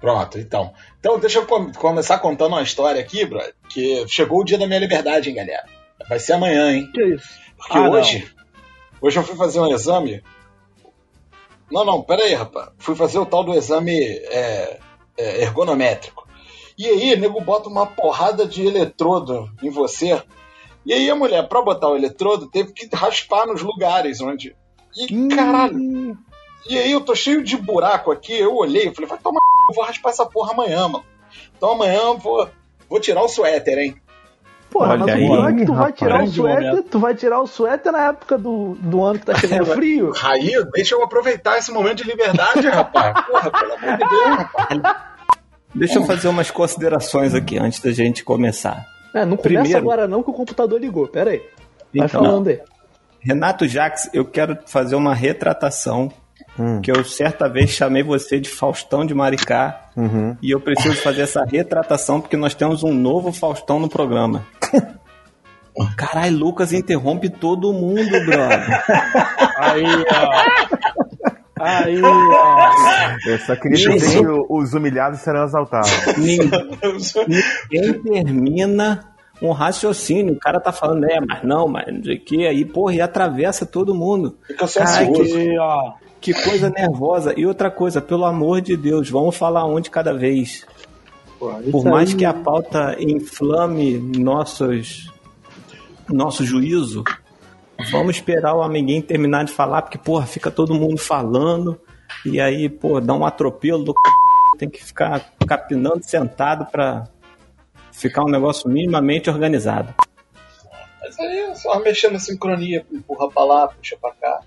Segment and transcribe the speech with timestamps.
[0.00, 0.72] Pronto, então.
[0.98, 4.66] Então, deixa eu com começar contando uma história aqui, bro, que chegou o dia da
[4.66, 5.64] minha liberdade, hein, galera.
[6.08, 6.90] Vai ser amanhã, hein?
[6.92, 7.28] Que isso?
[7.56, 9.08] Porque ah, hoje, não.
[9.08, 10.22] hoje eu fui fazer um exame.
[11.70, 12.70] Não, não, pera aí, rapaz.
[12.78, 14.80] Fui fazer o tal do exame é,
[15.18, 16.26] é, ergonométrico.
[16.78, 20.22] E aí, nego bota uma porrada de eletrodo em você.
[20.86, 24.56] E aí a mulher, pra botar o eletrodo, teve que raspar nos lugares onde.
[24.96, 25.28] E hum.
[25.28, 26.16] caralho.
[26.68, 28.32] E aí eu tô cheio de buraco aqui.
[28.32, 29.40] Eu olhei, falei, vai tomar.
[29.70, 31.04] Eu vou raspar essa porra amanhã, mano.
[31.56, 32.48] Então amanhã eu vou,
[32.88, 33.94] vou tirar o suéter, hein?
[34.68, 36.82] Porra, mas aí, como é que tu vai tirar o suéter?
[36.82, 40.12] Tu vai tirar o suéter na época do, do ano que tá chegando frio?
[40.22, 43.26] Aí, deixa eu aproveitar esse momento de liberdade, rapaz.
[43.26, 44.80] Porra, pelo amor de Deus, rapaz.
[45.74, 48.84] Deixa eu fazer umas considerações aqui antes da gente começar.
[49.14, 49.68] É, não Primeiro...
[49.68, 51.06] começa agora não que o computador ligou.
[51.08, 51.38] Pera aí.
[51.94, 52.60] Vai então, falando aí.
[53.20, 56.12] Renato Jax, eu quero fazer uma retratação
[56.60, 56.82] Hum.
[56.82, 59.88] Que eu certa vez chamei você de Faustão de Maricá.
[59.96, 60.36] Uhum.
[60.42, 64.46] E eu preciso fazer essa retratação porque nós temos um novo Faustão no programa.
[65.96, 68.84] Caralho, Lucas interrompe todo mundo, brother.
[69.56, 70.30] Aí, ó.
[71.58, 73.16] Aí, ó.
[73.26, 75.90] Eu só queria dizer que os humilhados serão exaltados.
[76.18, 80.34] Ninguém, termina um raciocínio.
[80.34, 82.46] O cara tá falando, é, mas não, mas não sei o que.
[82.46, 84.36] Aí, porra, e atravessa todo mundo.
[84.46, 87.32] Fica Cara, que, ó, que coisa nervosa.
[87.36, 90.66] E outra coisa, pelo amor de Deus, vamos falar um de cada vez.
[91.38, 92.16] Pô, Por mais aí...
[92.16, 95.10] que a pauta inflame nossos,
[96.08, 97.02] nosso juízo,
[97.90, 101.80] vamos esperar o amiguinho terminar de falar, porque, porra, fica todo mundo falando,
[102.26, 104.58] e aí, pô, dá um atropelo do c...
[104.58, 107.08] tem que ficar capinando sentado pra
[107.90, 109.94] ficar um negócio minimamente organizado.
[111.00, 114.40] Mas aí é só mexer na sincronia, empurra pra lá, puxa pra cá.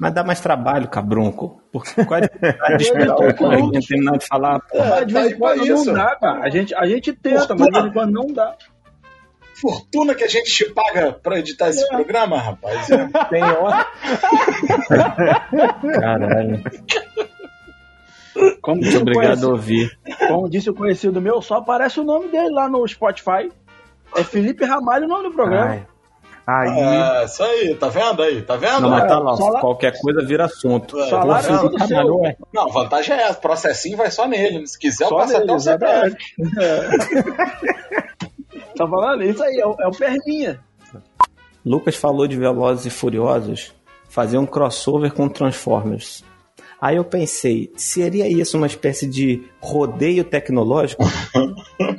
[0.00, 1.60] Mas dá mais trabalho, cabrunco.
[1.70, 4.62] Porque qual é a de esperar o coleguinha terminar de falar?
[4.72, 6.40] É, de vez em quando não dá, cara.
[6.42, 7.58] A gente, a gente tenta, Fortuna.
[7.58, 8.56] mas de vez em quando não dá.
[9.60, 11.88] Fortuna que a gente te paga pra editar esse é.
[11.88, 12.90] programa, rapaz.
[12.90, 13.08] É.
[13.28, 13.86] Tem hora.
[16.00, 16.62] Caralho.
[18.62, 19.98] Como Muito obrigado a ouvir.
[20.28, 23.52] Como disse o conhecido meu, só aparece o nome dele lá no Spotify.
[24.16, 25.72] É Felipe Ramalho o nome do programa.
[25.72, 25.86] Ai.
[26.50, 26.80] Aí...
[26.80, 28.42] É, isso aí, tá vendo aí?
[28.42, 28.80] Tá vendo?
[28.80, 29.60] Não, mas tá lá, Salário...
[29.60, 30.98] qualquer coisa vira assunto.
[30.98, 32.36] É, Salário não, trabalhou, é.
[32.52, 34.66] não, vantagem é essa, processinho vai só nele.
[34.66, 36.16] Se quiser, só eu passo até o CPF.
[36.58, 36.88] É.
[38.76, 39.22] tá falando?
[39.22, 40.58] Isso aí, é o, é o perninha.
[41.64, 43.72] Lucas falou de Velozes e Furiosos
[44.08, 46.24] fazer um crossover com Transformers.
[46.80, 51.04] Aí eu pensei, seria isso uma espécie de rodeio tecnológico?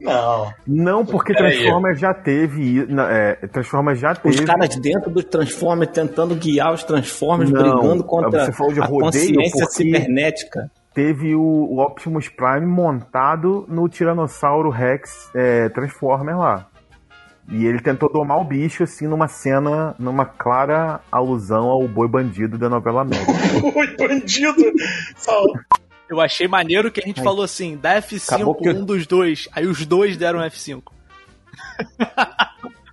[0.00, 0.52] não.
[0.66, 2.86] Não, porque Transformers já teve.
[3.10, 4.36] É, Transformers já teve.
[4.36, 10.70] Os caras dentro do Transformers tentando guiar os Transformers, não, brigando contra a consciência cibernética.
[10.94, 16.68] Teve o, o, Optimus Prime montado no Tiranossauro Rex é, Transformer lá.
[17.48, 22.56] E ele tentou domar o bicho, assim, numa cena, numa clara alusão ao boi bandido
[22.56, 23.32] da novela América.
[23.74, 24.62] boi bandido!
[26.08, 27.24] Eu achei maneiro que a gente Ai.
[27.24, 28.84] falou assim, dá F5 um eu...
[28.84, 29.48] dos dois.
[29.52, 30.82] Aí os dois deram F5.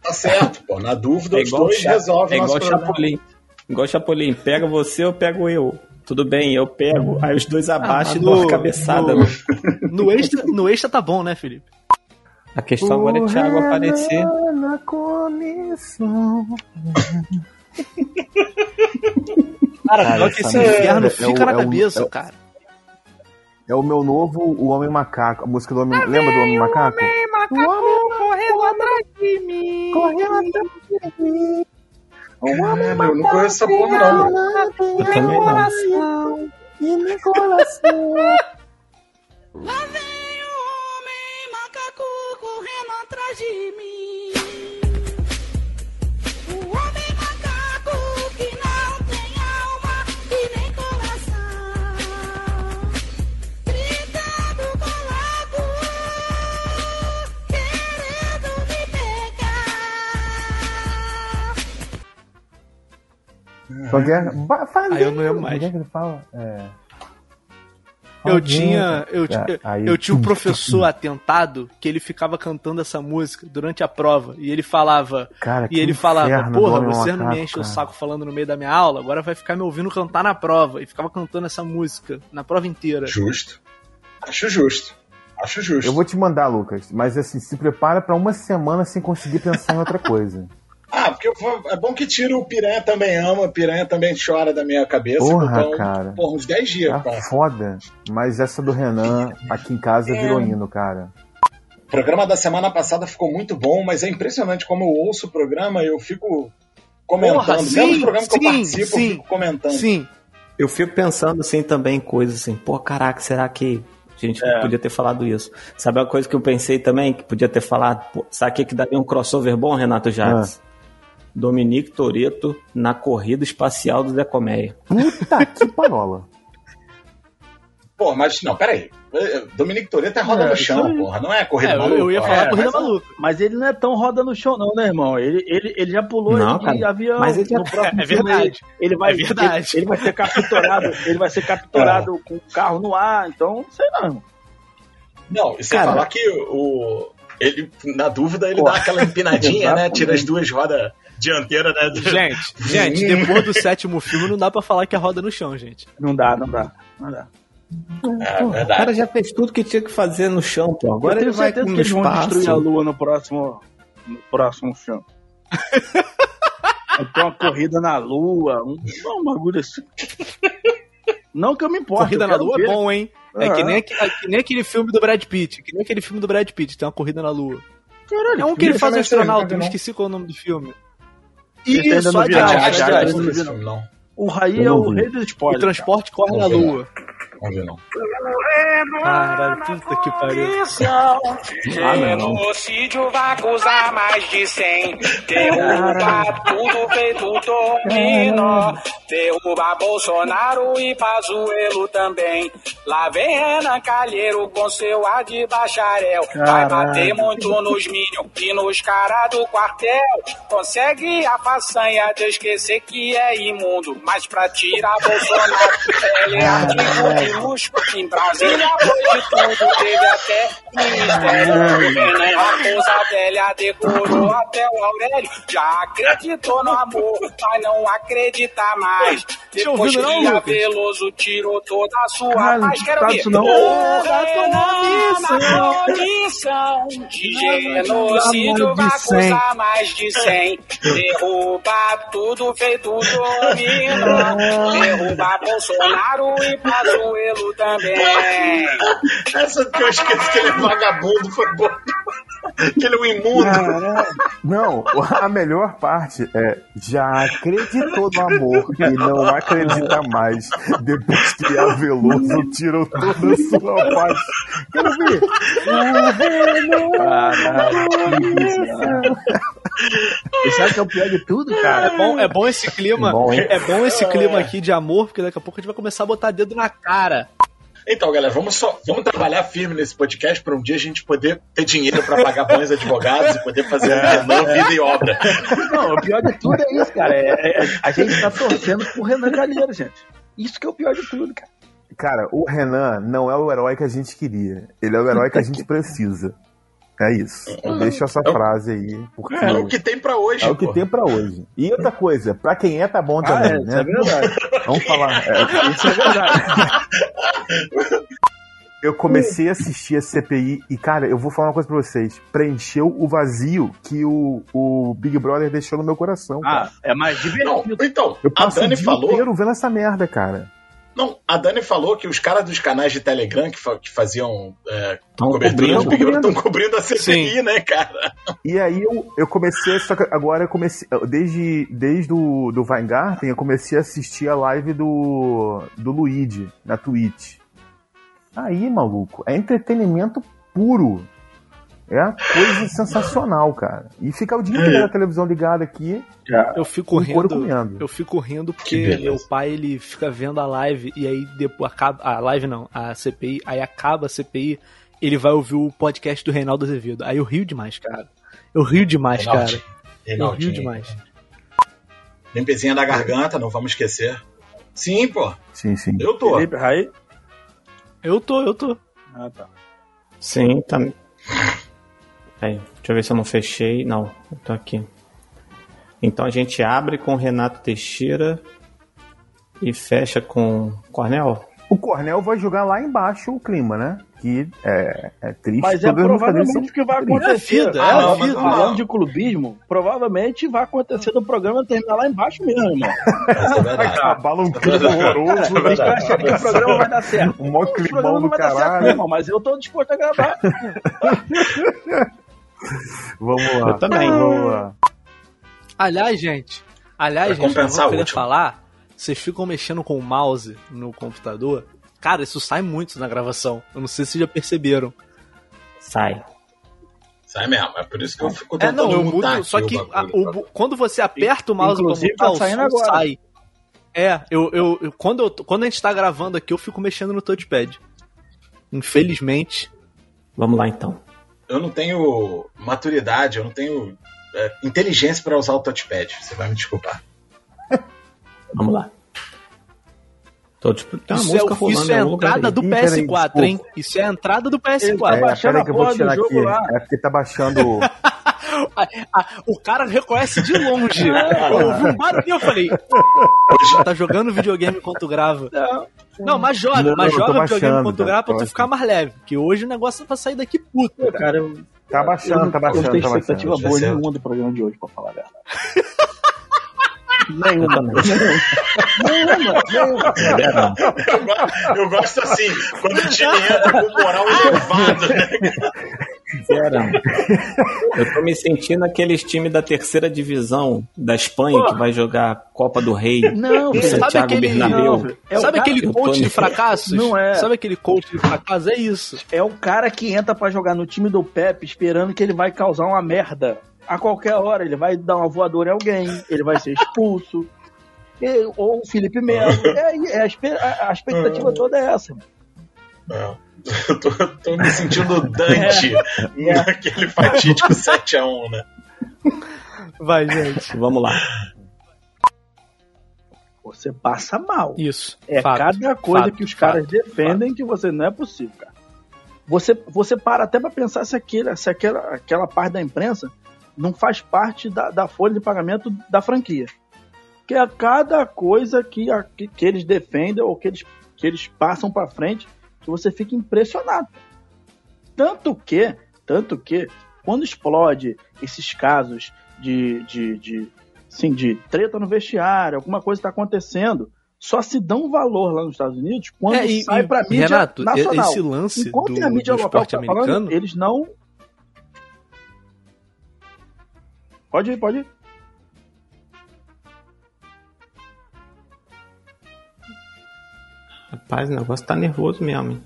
[0.02, 0.80] Tá certo, pô.
[0.80, 1.92] Na dúvida, é os dois cha...
[1.92, 3.20] resolvem É igual Chapolin.
[3.70, 4.34] Igual Chapolin.
[4.34, 5.78] Pega você ou pego eu?
[6.06, 7.20] Tudo bem, eu pego.
[7.22, 9.14] Aí os dois abaixo ah, e dou uma cabeçada.
[9.14, 9.26] No,
[9.92, 11.70] no, extra, no extra tá bom, né, Felipe?
[12.56, 14.26] A questão agora é Thiago aparecer.
[14.56, 16.48] Na comissão.
[19.88, 22.41] cara, cara que esse inferno é, fica é, na é cabeça, o, cara.
[23.72, 25.46] É o meu novo O Homem Macaco.
[25.46, 26.12] A música do Homem Macaco.
[26.12, 26.98] Lembra do Homem Macaco?
[26.98, 29.92] O Homem Macaco o homem correndo atrás de mim.
[29.94, 31.66] Correndo atrás de mim.
[32.42, 33.18] O Homem Macaco.
[33.18, 34.30] Eu não conheço essa porra, não.
[35.00, 35.40] Eu também
[35.90, 36.52] não.
[36.82, 38.14] E meu coração.
[63.92, 64.32] Qual que é?
[64.74, 65.60] Faz Aí eu não lembro mais.
[65.60, 66.24] que ele fala?
[66.34, 66.66] É...
[68.24, 73.02] Eu tinha, eu, é, eu, eu tinha um professor atentado que ele ficava cantando essa
[73.02, 74.36] música durante a prova.
[74.38, 75.28] E ele falava.
[75.40, 77.66] Cara, e ele falava, porra, você não me enche cara.
[77.66, 80.36] o saco falando no meio da minha aula, agora vai ficar me ouvindo cantar na
[80.36, 80.82] prova.
[80.84, 83.08] E ficava cantando essa música na prova inteira.
[83.08, 83.60] Justo.
[84.22, 84.96] Acho justo.
[85.42, 85.90] Acho justo.
[85.90, 89.74] Eu vou te mandar, Lucas, mas assim, se prepara para uma semana sem conseguir pensar
[89.74, 90.48] em outra coisa.
[90.92, 91.30] Ah, porque
[91.70, 95.20] é bom que tira o Piranha também ama, o Piranha também chora da minha cabeça.
[95.20, 96.12] Porra, então, cara.
[96.12, 97.22] Porra, uns 10 dias, tá cara.
[97.22, 97.80] foda.
[98.10, 100.22] Mas essa do Renan aqui em casa é.
[100.22, 101.10] virou hino, cara.
[101.88, 105.32] O programa da semana passada ficou muito bom, mas é impressionante como eu ouço o
[105.32, 106.52] programa e eu fico
[107.08, 107.46] comentando.
[107.46, 109.74] Porra, sim, Mesmo programa que sim, eu participo, sim, eu fico comentando.
[109.74, 110.08] Sim.
[110.60, 113.84] Eu fico pensando assim também, coisas assim, pô, caraca, será que
[114.16, 114.60] a gente é.
[114.60, 115.52] podia ter falado isso?
[115.78, 118.06] Sabe uma coisa que eu pensei também, que podia ter falado?
[118.14, 120.62] Pô, sabe o que, que daria um crossover bom, Renato Jacques?
[120.64, 120.71] Ah.
[121.34, 124.76] Dominique Toreto na corrida espacial do Decomeia.
[124.86, 126.28] Puta que parola.
[127.98, 128.90] Pô, mas não, peraí.
[129.56, 131.20] Dominique Toreto é roda é, no chão, porra.
[131.20, 132.00] Não é corrida é, maluca.
[132.00, 133.08] Eu ia falar é, corrida mas, maluca.
[133.20, 135.20] Mas ele não é tão roda no chão, não, né, irmão?
[135.20, 137.20] Ele, ele, ele já pulou não, de cara, avião.
[137.20, 138.60] Mas ele no próximo é, verdade.
[138.80, 139.68] Ele, vai, é verdade.
[139.74, 140.86] Ele, ele, vai ser capturado.
[141.06, 142.20] ele vai ser capturado é.
[142.28, 143.30] com o carro no ar.
[143.30, 144.24] Então, sei não, irmão.
[145.30, 146.20] Não, e sem cara, falar que
[146.50, 147.12] o.
[147.40, 149.90] Ele, na dúvida, ele dá aquela empinadinha, né?
[149.90, 151.92] Tira as duas rodas dianteiras, né?
[152.02, 155.56] Gente, gente, depois do sétimo filme não dá pra falar que é roda no chão,
[155.58, 155.88] gente.
[156.00, 156.72] Não dá, não dá.
[157.00, 157.28] Não dá.
[158.04, 160.94] É, o cara já fez tudo que tinha que fazer no chão, pô.
[160.94, 163.62] Agora ele vai com que eles vão destruir a lua no próximo,
[164.06, 165.04] no próximo filme.
[167.14, 168.76] Tem uma corrida na lua, um,
[169.20, 169.82] um bagulho assim.
[171.34, 172.10] Não que eu me importe.
[172.10, 172.66] Corrida na lua ver.
[172.66, 173.10] é bom, hein?
[173.38, 173.94] É, que, nem, que
[174.28, 175.64] nem aquele filme do Brad Pitt.
[175.64, 177.62] Que nem aquele filme do Brad Pitt, tem uma corrida na lua.
[178.10, 180.34] Caralho, é um que ele faz astronauta, eu me esqueci qual é o nome do
[180.34, 180.74] filme.
[181.66, 183.14] Isso, adiante, adiante.
[184.16, 185.58] O Raí é o rei do esporte.
[185.58, 186.88] O transporte corre na lua.
[187.42, 187.78] Vamos ver não.
[189.04, 190.64] Caralho, puta que pariu.
[191.84, 194.98] Ah, Genocídio vai acusar mais de 100.
[195.28, 198.74] Derruba tudo feito dominó.
[199.10, 202.52] Derruba Bolsonaro e Pazuelo também.
[202.86, 206.24] Lá vem Renan Calheiro com seu ar de bacharel.
[206.36, 210.00] Vai bater muito nos Minions e nos caras do quartel.
[210.50, 214.00] Consegue a façanha de esquecer que é imundo.
[214.04, 215.72] Mas pra tirar Bolsonaro,
[216.28, 217.72] ele é artigo luxo.
[217.96, 221.54] Em Brasília foi de tudo, teve até ministério.
[221.94, 225.30] Renan Raposa Velha decorou até o Aurélio.
[225.50, 229.26] Já acreditou no amor, mas não acredita mais.
[229.54, 233.24] Depois que a Veloso tirou toda a sua paz, quero ver.
[235.22, 240.60] na condição de genocídio vai acusar mais de 100.
[240.82, 244.02] Derrubar tudo feito domínio.
[244.82, 248.01] Derrubar Bolsonaro e Pazuello também.
[249.36, 251.78] Essa que eu esqueci que ele é vagabundo foi boa.
[252.74, 253.46] que ele é um imundo.
[254.44, 254.84] Não,
[255.22, 260.50] a melhor parte é já acreditou no amor e não acredita mais
[260.82, 264.20] depois que a Veloso tirou toda a sua paz.
[264.72, 265.22] Quero ver.
[266.98, 267.88] Caralho.
[270.46, 271.88] E sabe que é o pior de tudo, cara?
[271.88, 273.12] É bom, é bom esse clima.
[273.12, 275.76] Bom, é bom esse clima aqui de amor, porque daqui a pouco a gente vai
[275.76, 277.30] começar a botar dedo na cara.
[277.88, 281.42] Então, galera, vamos só vamos trabalhar firme nesse podcast para um dia a gente poder
[281.54, 284.54] ter dinheiro para pagar bons advogados e poder fazer é, Renan é.
[284.54, 285.20] vida e obra.
[285.72, 287.16] Não, o pior de tudo é isso, cara.
[287.16, 290.06] É, é, a gente tá torcendo pro Renan Calheiro, gente.
[290.38, 291.52] Isso que é o pior de tudo, cara.
[291.98, 294.70] Cara, o Renan não é o herói que a gente queria.
[294.82, 296.34] Ele é o herói que a gente precisa.
[297.02, 297.50] É isso.
[297.64, 299.08] Eu deixo essa é frase aí.
[299.16, 300.44] Porque é, o que tem para hoje.
[300.46, 300.54] É pô.
[300.54, 301.48] o que tem para hoje.
[301.58, 303.64] E outra coisa, para quem é, tá bom também, ah, é, né?
[303.64, 304.36] Isso é verdade.
[304.68, 305.28] Vamos falar.
[305.28, 306.44] É, isso é verdade.
[308.82, 312.20] Eu comecei a assistir a CPI e, cara, eu vou falar uma coisa pra vocês.
[312.32, 316.42] Preencheu o vazio que o, o Big Brother deixou no meu coração.
[316.44, 316.72] Ah, cara.
[316.84, 317.64] é mais divertido.
[317.68, 319.12] Não, então, eu passo a Dani o dia falou...
[319.12, 320.52] inteiro vendo essa merda, cara.
[320.96, 324.54] Não, a Dani falou que os caras dos canais de Telegram que, fa que faziam
[324.68, 327.42] é, cobertura do Big Brother estão cobrindo a CPI, Sim.
[327.44, 328.14] né, cara?
[328.44, 333.30] E aí eu, eu comecei, só que agora eu comecei, desde, desde o do Weingarten,
[333.30, 337.41] eu comecei a assistir a live do, do Luigi na Twitch.
[338.36, 340.22] Aí, maluco, é entretenimento
[340.54, 341.06] puro.
[341.90, 343.90] É uma coisa sensacional, cara.
[344.00, 346.02] E ficar o dia inteiro na televisão ligada aqui.
[346.56, 347.46] Eu fico rindo.
[347.78, 352.02] Eu fico rindo porque meu pai ele fica vendo a live e aí depois acaba
[352.02, 354.58] a live não, a CPI, aí acaba a CPI,
[355.02, 357.04] ele vai ouvir o podcast do Reinaldo Azevedo.
[357.04, 358.08] Aí eu rio demais, cara.
[358.54, 359.64] Eu rio demais, Reinaldo, cara.
[360.08, 360.96] Reinaldo, eu rio demais.
[362.34, 364.22] Limpezinha da garganta, não vamos esquecer.
[364.74, 365.34] Sim, pô.
[365.52, 365.98] Sim, sim.
[366.00, 366.36] Eu tô.
[366.36, 366.90] Felipe, Raí?
[368.04, 368.78] Eu tô, eu tô.
[369.14, 369.48] Ah, tá.
[370.20, 370.78] Sim, tá.
[372.42, 373.86] Aí, deixa eu ver se eu não fechei.
[373.86, 374.84] Não, eu tô aqui.
[376.02, 378.42] Então a gente abre com Renato Teixeira
[379.62, 381.48] e fecha com Cornel?
[381.72, 383.98] O Cornel vai jogar lá embaixo o clima, né?
[384.20, 385.62] que é, é triste.
[385.62, 387.58] Mas é provavelmente o que vai acontecer.
[387.58, 388.34] É a vida, é a vida.
[388.34, 392.90] Falando de clubismo, provavelmente vai acontecer do programa terminar lá embaixo mesmo, irmão.
[393.30, 395.54] É vai acabar um clima horroroso.
[395.54, 397.42] Vocês estão achando que o programa vai dar certo.
[397.42, 398.58] Um maior climão do caralho.
[398.58, 400.38] Certo, irmão, mas eu tô disposto a gravar.
[403.18, 403.70] vamos lá.
[403.70, 404.12] Eu também.
[404.12, 404.74] Vamos lá.
[405.80, 406.64] Aliás, gente,
[407.00, 408.61] aliás, gente, eu vou querer falar,
[409.02, 411.66] vocês ficam mexendo com o mouse no computador,
[412.02, 413.62] Cara, isso sai muito na gravação.
[413.76, 414.92] Eu não sei se já perceberam.
[415.80, 416.24] Sai.
[417.28, 419.78] Sai mesmo, é por isso que eu fico tentando É, não, eu mudo, só que
[419.78, 423.20] a, o, quando você aperta o mouse Inclusive, pra mutar, tá o som sai.
[423.94, 427.14] É, eu, eu, eu, quando, eu, quando a gente tá gravando aqui, eu fico mexendo
[427.14, 427.80] no touchpad.
[428.74, 429.72] Infelizmente.
[430.36, 431.00] Vamos lá então.
[431.48, 433.98] Eu não tenho maturidade, eu não tenho
[434.34, 436.18] é, inteligência para usar o touchpad.
[436.20, 437.04] Você vai me desculpar.
[438.54, 438.90] Vamos lá.
[440.62, 443.60] Tô, tipo, tem uma isso música é, rolando isso é a entrada do PS4, hein?
[443.76, 445.42] Isso é a entrada do PS4.
[445.42, 446.40] Tá é, que eu vou tirar aqui.
[446.40, 446.62] Lá.
[446.70, 447.80] É porque tá baixando.
[449.48, 451.08] o cara reconhece de longe.
[451.10, 452.70] eu ouvi um barulho eu falei.
[453.84, 455.50] tá jogando videogame enquanto grava.
[455.52, 455.88] Não,
[456.20, 459.14] não mas joga, não, mas joga videogame enquanto grava pra tu ficar mais leve.
[459.14, 461.12] Porque hoje o negócio é pra sair daqui puto.
[461.14, 461.58] Cara, eu,
[461.90, 462.86] tá baixando, tá baixando.
[462.86, 465.36] Eu não tenho tá expectativa boa nenhuma do programa de hoje, pra falar a verdade.
[467.30, 468.04] Nenhuma, nenhuma.
[470.38, 470.76] Nenhuma,
[471.76, 472.48] Eu, gosto assim,
[472.82, 475.30] quando o time entra com moral elevado, né?
[476.46, 476.90] Zerão.
[477.98, 482.82] Eu tô me sentindo aqueles times da terceira divisão da Espanha que vai jogar Copa
[482.82, 484.98] do Rei não, no Santiago aquele, Bernabéu.
[484.98, 486.94] Não, é sabe aquele coach de fracassos?
[486.94, 487.34] Não é.
[487.36, 488.68] Sabe aquele coach de fracassos?
[488.68, 489.18] É isso.
[489.32, 492.52] É o cara que entra para jogar no time do Pepe esperando que ele vai
[492.52, 496.60] causar uma merda a qualquer hora ele vai dar uma voadora em alguém, ele vai
[496.60, 497.48] ser expulso.
[498.22, 499.52] e, ou o Felipe Melo.
[499.66, 501.54] É, é a, a, expectativa é.
[501.54, 502.16] toda é essa.
[503.12, 503.36] É.
[503.90, 505.94] Eu tô, tô, me sentindo Dante
[506.38, 506.54] é.
[506.54, 508.64] naquele fatídico 7x1, né?
[510.00, 510.78] Vai, gente.
[510.78, 511.14] Vamos lá.
[513.64, 514.76] Você passa mal.
[514.78, 515.18] Isso.
[515.28, 518.56] É fato, cada coisa fato, que os caras fato, defendem que você não é possível,
[518.58, 518.74] cara.
[519.48, 523.30] Você, você para até para pensar se, aquele, se aquela, aquela parte da imprensa
[523.82, 526.68] não faz parte da, da folha de pagamento da franquia.
[527.48, 530.84] Que é cada coisa que, a, que, que, eles defendem ou que eles,
[531.18, 532.48] que eles passam para frente
[532.80, 534.08] que você fica impressionado.
[535.16, 535.96] Tanto que,
[536.26, 536.88] tanto que,
[537.26, 540.72] quando explode esses casos de, de, de,
[541.12, 545.74] assim, de treta no vestiário, alguma coisa está acontecendo, só se dão valor lá nos
[545.74, 548.30] Estados Unidos quando é, e, sai para mídia Renato, nacional.
[548.30, 551.08] Esse lance Enquanto do, a mídia local tá falando, eles não
[554.52, 555.08] Pode ir, pode ir.
[561.10, 562.84] Rapaz, o negócio tá nervoso mesmo, hein?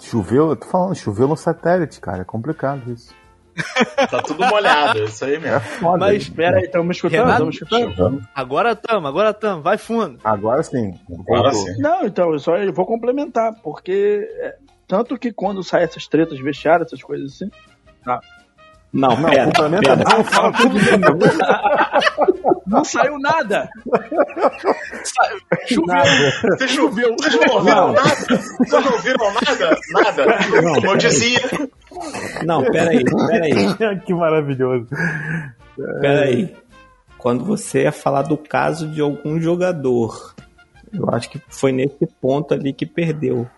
[0.00, 2.22] Choveu, eu tô falando, choveu no satélite, cara.
[2.22, 3.14] É complicado isso.
[4.10, 5.56] tá tudo molhado, isso aí mesmo.
[5.56, 7.30] É foda, Mas espera aí, estamos escutando?
[7.30, 8.28] Estamos escutando?
[8.34, 10.18] Agora estamos, agora estamos, vai fundo.
[10.24, 10.94] Agora sim.
[11.10, 11.78] Agora sim.
[11.78, 16.38] Não, então, eu só eu vou complementar, porque é, tanto que quando saem essas tretas
[16.40, 17.50] vestiárias, essas coisas assim,
[18.04, 18.20] tá,
[18.92, 20.16] não, não, pera, complementa pera.
[20.16, 20.78] não, fala tudo
[22.66, 23.70] Não saiu nada.
[25.66, 25.86] Choveu.
[25.86, 26.32] Nada.
[26.42, 27.16] Você choveu.
[27.18, 28.02] Vocês não ouviram nada?
[28.58, 29.80] Vocês não ouviram nada?
[29.92, 30.26] Nada.
[30.62, 30.74] Não.
[30.74, 31.40] Como eu dizia.
[32.44, 34.00] Não, peraí, peraí.
[34.04, 34.88] que maravilhoso.
[36.00, 36.54] Peraí.
[37.16, 40.34] Quando você ia falar do caso de algum jogador,
[40.92, 43.48] eu acho que foi nesse ponto ali que perdeu.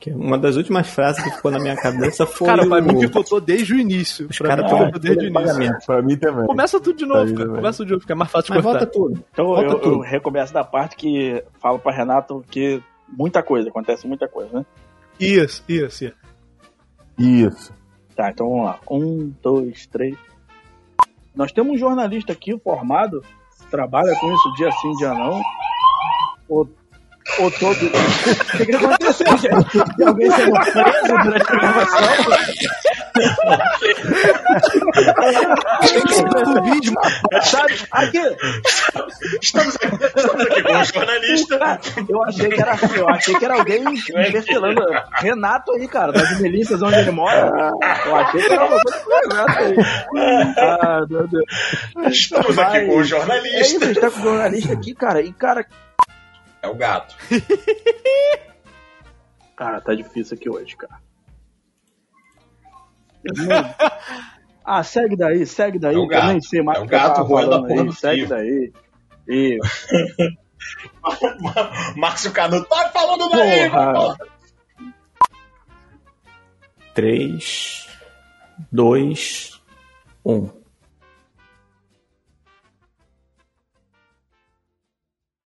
[0.00, 2.46] Que uma das últimas frases que ficou na minha cabeça foi.
[2.46, 2.82] Cara, pra o...
[2.82, 4.28] mim picotou desde o início.
[4.30, 5.78] Os caras picotou desde o início.
[5.86, 6.46] Pra mim também.
[6.46, 7.48] Começa tudo de novo, cara.
[7.48, 8.78] Começa tudo de novo, fica mais fácil de Mas cortar.
[8.78, 9.24] volta tudo.
[9.32, 9.94] Então volta eu, tudo.
[9.96, 14.66] eu recomeço da parte que falo pra Renato que muita coisa, acontece muita coisa, né?
[15.18, 16.16] Isso, isso, isso.
[17.18, 17.72] Isso.
[18.14, 18.78] Tá, então vamos lá.
[18.90, 20.16] Um, dois, três.
[21.34, 23.22] Nós temos um jornalista aqui formado,
[23.70, 25.42] trabalha com isso dia sim, dia não.
[26.48, 26.66] O
[27.38, 27.86] ou todo.
[27.86, 29.96] O que, que aconteceu, gente?
[29.96, 32.08] Tem alguém sendo preso durante a gravação?
[36.62, 36.92] vídeo,
[37.42, 37.74] sabe?
[37.90, 38.36] Aqui.
[39.42, 41.80] Estamos, estamos aqui com um jornalista.
[42.08, 44.82] Eu achei que era, eu achei que era alguém investigando.
[45.14, 47.72] Renato aí, cara, das milícias onde ele mora.
[48.06, 49.76] Eu achei que era uma coisa com o Renato aí.
[50.58, 51.44] Ah, meu Deus.
[52.10, 53.56] Estamos Mas, aqui com um jornalista.
[53.56, 55.22] É isso, a gente tá com um jornalista aqui, cara.
[55.22, 55.66] E, cara,
[56.62, 57.16] é o gato.
[59.56, 61.00] cara, tá difícil aqui hoje, cara.
[64.64, 65.94] ah, segue daí, segue daí.
[65.94, 66.26] É o gato.
[66.26, 68.72] Eu nem sei mais é o gato roendo a porra Segue daí.
[69.28, 69.58] E...
[71.96, 74.16] Márcio Canuto, tá falando daí, porra.
[76.94, 77.88] 3,
[78.72, 79.62] 2,
[80.24, 80.57] 1.